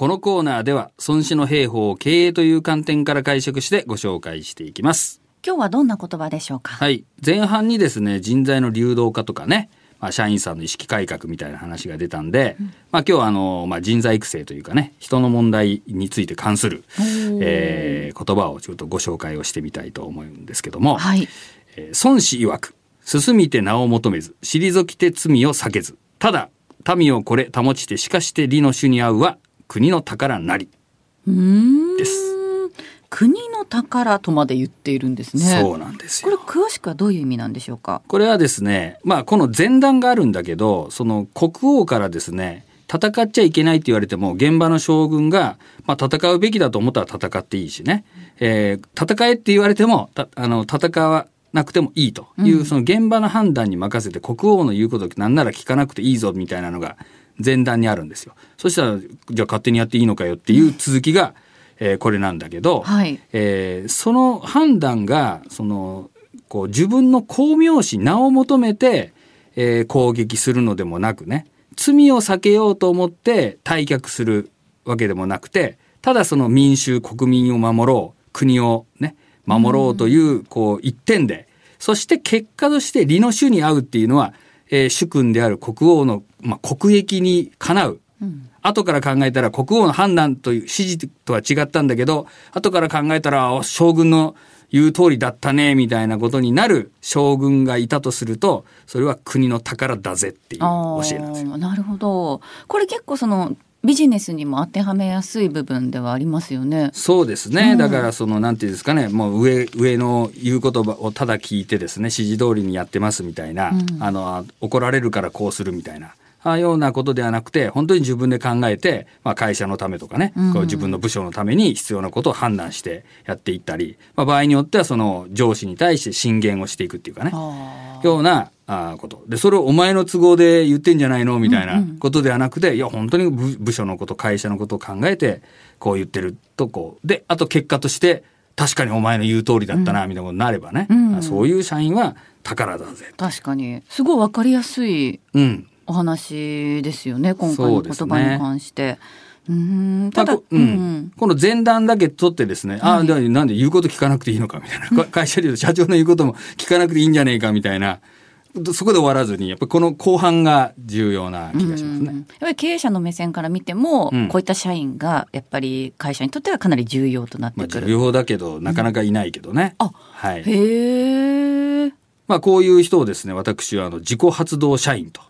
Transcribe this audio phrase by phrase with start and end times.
[0.00, 5.20] このコーナーでは、孫子の兵法を経営という観点から解釈してご紹介していきます。
[5.46, 6.72] 今日はどんな言葉でしょうか？
[6.72, 7.04] はい。
[7.22, 9.68] 前半にですね、人材の流動化とかね、
[9.98, 16.82] まあ、社員さんの意識改革みたいな話が出たんで、うん、まあ、今日はあの、まあ、人材育成というかね人の問題について関する、
[17.42, 21.28] えー、言葉をちょっとご紹介をしてみたいと思うんですけども、はい
[21.76, 22.74] えー、孫子曰く
[23.04, 26.48] 「進みて名を求めず退きて罪を避けずただ
[26.96, 29.36] 民をこれ保ちてしかして利の主に合うは
[29.70, 30.68] 国の宝なり」
[31.96, 32.36] です。
[33.08, 35.44] 国の宝とまで言っているんですね。
[35.60, 38.02] そうなんですこれ詳しくはどういう意味なんでしょうか？
[38.08, 48.04] これはですね、まあこの前段があるんだけど、その国王からですね、戦っちゃいけないって言われても現場の将軍が、まあ、戦うべきだと思ったら戦っていいしね、
[48.40, 56.96] えー、戦えって言われてもあの戦わなくてもいいという、うん、その現場の判断に任せて国王の言うことなんなら聞かなくていいぞみたいなのが
[57.44, 58.34] 前段にあるんですよ。
[58.56, 61.32] そしたらじゃあ勝手にやっていいのかよっていう続きが、うん
[61.80, 66.10] えー、これなんだけど、はい、えー、その判断がその
[66.48, 69.12] こう自分の巧妙心名を求めて、
[69.56, 74.50] えー、攻撃するのでもなくね罪を避けようと思って退却する
[74.84, 81.48] わけでもなくてただその民衆国民を守ろう国をね守ろうという、こう一点で
[81.78, 84.34] そして結果として利の主に合うっていうのは、
[84.70, 94.36] えー、主君である国王の、まあ、国益にかなう、うん後から考えたら国王の判断という指示とは違ったんだけど、後から考えたら将軍の
[94.70, 101.56] 言う通りだったね、みたいなことになる将軍がいたとすると、それは国の宝だぜっていう教えなんですよ。
[101.58, 102.40] なるほど。
[102.68, 106.90] これ結構その、ビジネスにも当てはめやすい部分ではありますよね。
[106.92, 107.72] そうですね。
[107.72, 116.14] うん、だからそのなんていうんですかね、もう上上の言う言葉をただ聞いてですね、指示通りにやってますみたいな、うん、あの怒られるからこうするみたいな。
[116.42, 127.32] あようなことではなくて、本当に自分で考えて、まあ、会社のためとかね、うん、こう自分の部署のために必要なことを判断してやっていったり、まあ、場合によってはその上司に対して進言をしていくっていうかね、
[128.02, 129.24] ようなあこと。
[129.26, 131.38] で、それをお前の都合で言ってんじゃないの？
[131.40, 135.42] みたいなことではなくて、うんうん、いや、本当に部署のこと、会社のことを考えて、
[135.78, 137.06] こう言ってると、こう。
[137.06, 138.22] で、あと結果として、
[138.54, 143.12] 確かにお前の言う通りだったな、みたいなことになればね、うんうん、そういう社員は宝だぜ。
[143.16, 143.82] 確かに。
[143.88, 145.18] すごいわかりやすい。
[145.34, 145.66] うん。
[145.90, 148.98] お話ですよね今回の言葉に関して。
[149.48, 157.98] うんただ、うん、この前段だけ取ってですね、はい、ああ、なんで言うこと聞かなくていいのかみたいな、会社で言うと社長の言うことも聞かなくていいんじゃねえかみたいな、
[158.72, 162.06] そこで終わらずに、やっぱりこの後半が重要な気がしますね。
[162.06, 167.68] やっぱり経営者の目線から見ても、うん、こういった社員がやっぱり会社にとってはかなり重要となってくる。
[167.68, 169.74] まあ、重要だけど、なかなかいないけどね。
[169.80, 170.42] うん、あ、はい。
[170.42, 171.92] へえ。
[172.28, 175.22] まあこういう人をですね、私はあの自己発動社員と。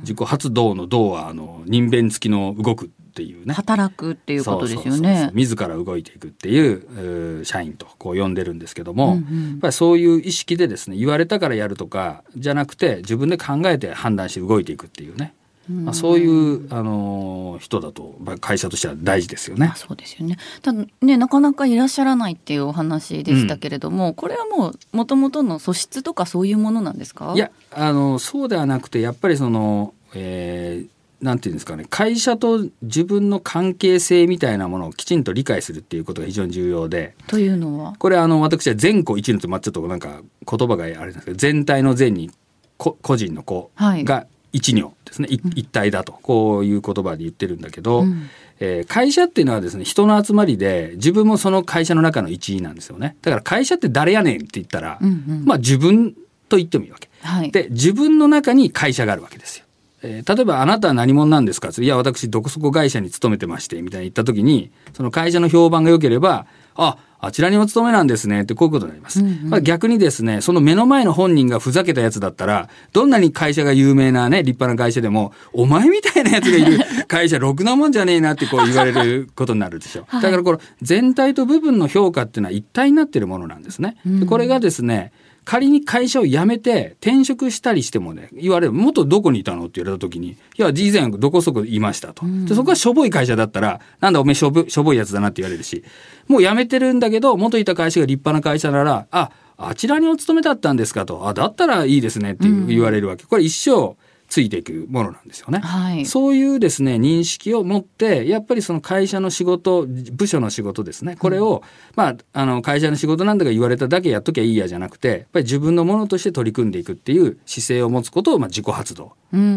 [0.00, 3.54] 自己発動の動はあの人弁付きの動くっていうね。
[3.54, 5.30] 働くっていうことですよね。
[5.34, 15.34] 自ら動いていくっていう社員とこう呼んでるんですけども、うんうん、やっぱりそういう意識でですね言われたからやるとかじゃなくて自分で考えて判断して動いていくっていうね
[15.70, 19.72] まあ、そういうあの人だと会社としては大事ですよね。
[19.76, 20.38] そうですよね。
[20.62, 27.34] ただねなかなかいらっしゃらないっていうお話でしたけれども、うん、これはもうもともとの素質とかそういうものなんですか？
[27.36, 37.14] いやあのそうではなくてやっぱりその、えー、なんていうんですかね会社と自分の関係性みたいなものをきちんと理解するっていうことが非常に重要で。
[37.26, 37.94] というのは？
[37.98, 42.30] これあの私は全個一のと、まあ、ちょっとなんか言葉があれなんですけど全体の全に
[42.78, 46.12] 個人の子が一行ですね、一体だと。
[46.22, 48.28] こういう言葉で言ってるんだけど、うん、
[48.60, 53.16] えー、会社っていうのはですね人の集まりで自分もその会社の中の一員なんですよね。
[53.22, 56.14] だから会社って誰やねんって言ったら、うんうん、まあ自分
[56.48, 59.64] と言ってもいいわけ、はい、で自分の中に会社があるわけですよ。
[60.02, 66.46] えー、例えば「あなたは何者なんですか?」いや私どこそこ会社に勤めてまして」みたいに言った時にその会社の評判が良ければ
[66.78, 69.20] 「ああちらにお勤めなんですねってこういうことになります。
[69.20, 76.78] うんうん、まあ、逆にですね、その目の前の本人がふざけたやつだったら、どんなに会社が有名なね、立派な会社でも、お前みたいなやつがいる
[77.08, 80.04] 会社ろくなもんじゃねえなってこう言われることになるでしょ。
[80.06, 83.96] はい、だからこの全体と部分の評価っていうのは一体になってるものなんですね。
[84.06, 85.10] でこれがですね、
[85.48, 89.62] 仮に会社を辞めて転職したりしてもね、言われる、元どこにいたの？
[89.62, 92.26] って言われた時に、いや、以前どこそこいましたと。
[92.44, 95.84] でそこはしょぼい会社だったら、なんだおめえしょぼしょぼいやつだなって言われるし、
[96.26, 101.26] もう辞めてるんだけど、元いた会社が立派な会社なら、あ、あちらにお勤めだったんですかと。
[101.26, 103.24] あ、だったらいいですねって言われるわけ。
[103.24, 103.96] これ一生、
[104.28, 105.60] ついていくものなんですよね。
[105.60, 111.16] はい、そういうですね認識を持ってやっぱりその会社の仕事部署の仕事ですね。
[111.16, 111.62] これを、うん、
[111.96, 119.12] まああの会社の仕事なんだか言われただけやっときゃいいやじゃなくてやっぱり自分のものとして取り組んでいくっていう姿勢を持つことを、まあ、自己発動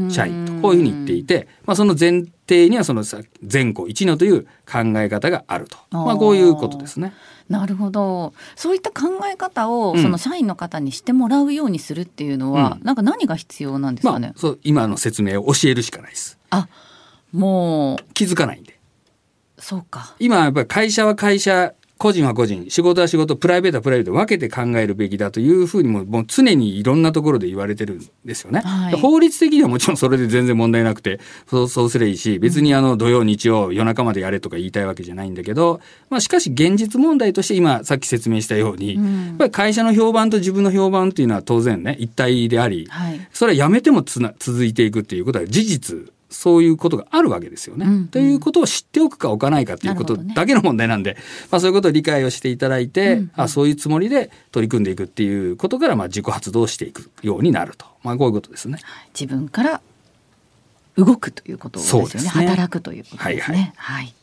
[0.09, 3.06] 社員とこういうふうに言っていて、まあ、その前定にはその
[3.50, 7.13] 前後一のという考え方があると、まあ、こういうことですね。
[7.50, 8.33] なるほど。
[8.57, 16.38] そういった考え方をその社員の方にしてもらうようにするっていうのは、うん、なんか何が必要なんですかね、まあ、そう今の説明を教えるしかないです。
[16.50, 16.68] あ
[17.31, 18.13] もう。
[18.13, 18.77] 気づかないんで。
[19.57, 20.15] そうか。
[20.19, 28.62] 今やっぱり会社は会社個人は個人、仕事は仕事、プライベートはプライベート分けて考えるべきだというふうにももう常にいろんなところで言われてるんですよね。
[28.62, 47.85] はい、法律的にはもちろんそれで全然問題なくて、そうそうすればいいし、別にあの土曜日曜夜中までやれとか言いたいわけじゃないんだけど、まあしかし現実問題として今さっき説明したように、うん、やっぱり会社の評判と自分の評判っていうのは当然ね、一体であり、はい、それはやめてもつな続いていくっていうことは事実そういうことがあるわけですよね。
[47.85, 47.93] うん。
[47.93, 51.19] うん、ということを知っておくか置かないかということだけの問題なんで、ね、
[51.51, 53.19] まあ、そういうことを理解をしていただいて、うん。
[53.19, 58.79] うん、あそういうつもりで取り組んでいくっていうことから、まあ、自己発動していくようになると、まあ、こういうことですね。
[59.13, 59.81] 自分から
[60.97, 62.13] 動くということですよね。
[62.13, 62.29] ね。
[62.47, 63.73] 働くということですね。
[63.75, 64.03] はい、はい。
[64.05, 64.13] はい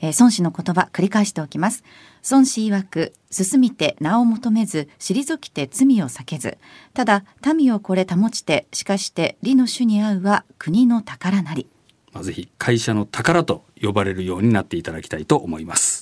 [0.00, 1.84] えー、孫子の言葉繰り返しておきます。
[2.30, 6.58] 孫子曰く進みて名を求めず退きて罪を避けず。
[6.94, 7.24] ただ
[7.54, 11.66] 民をこれ保ちてしかして理の主に合うは国の宝なり、
[12.12, 15.99] まあ、ぜひ会社の宝と呼ばれるようになっていただきたいと思います。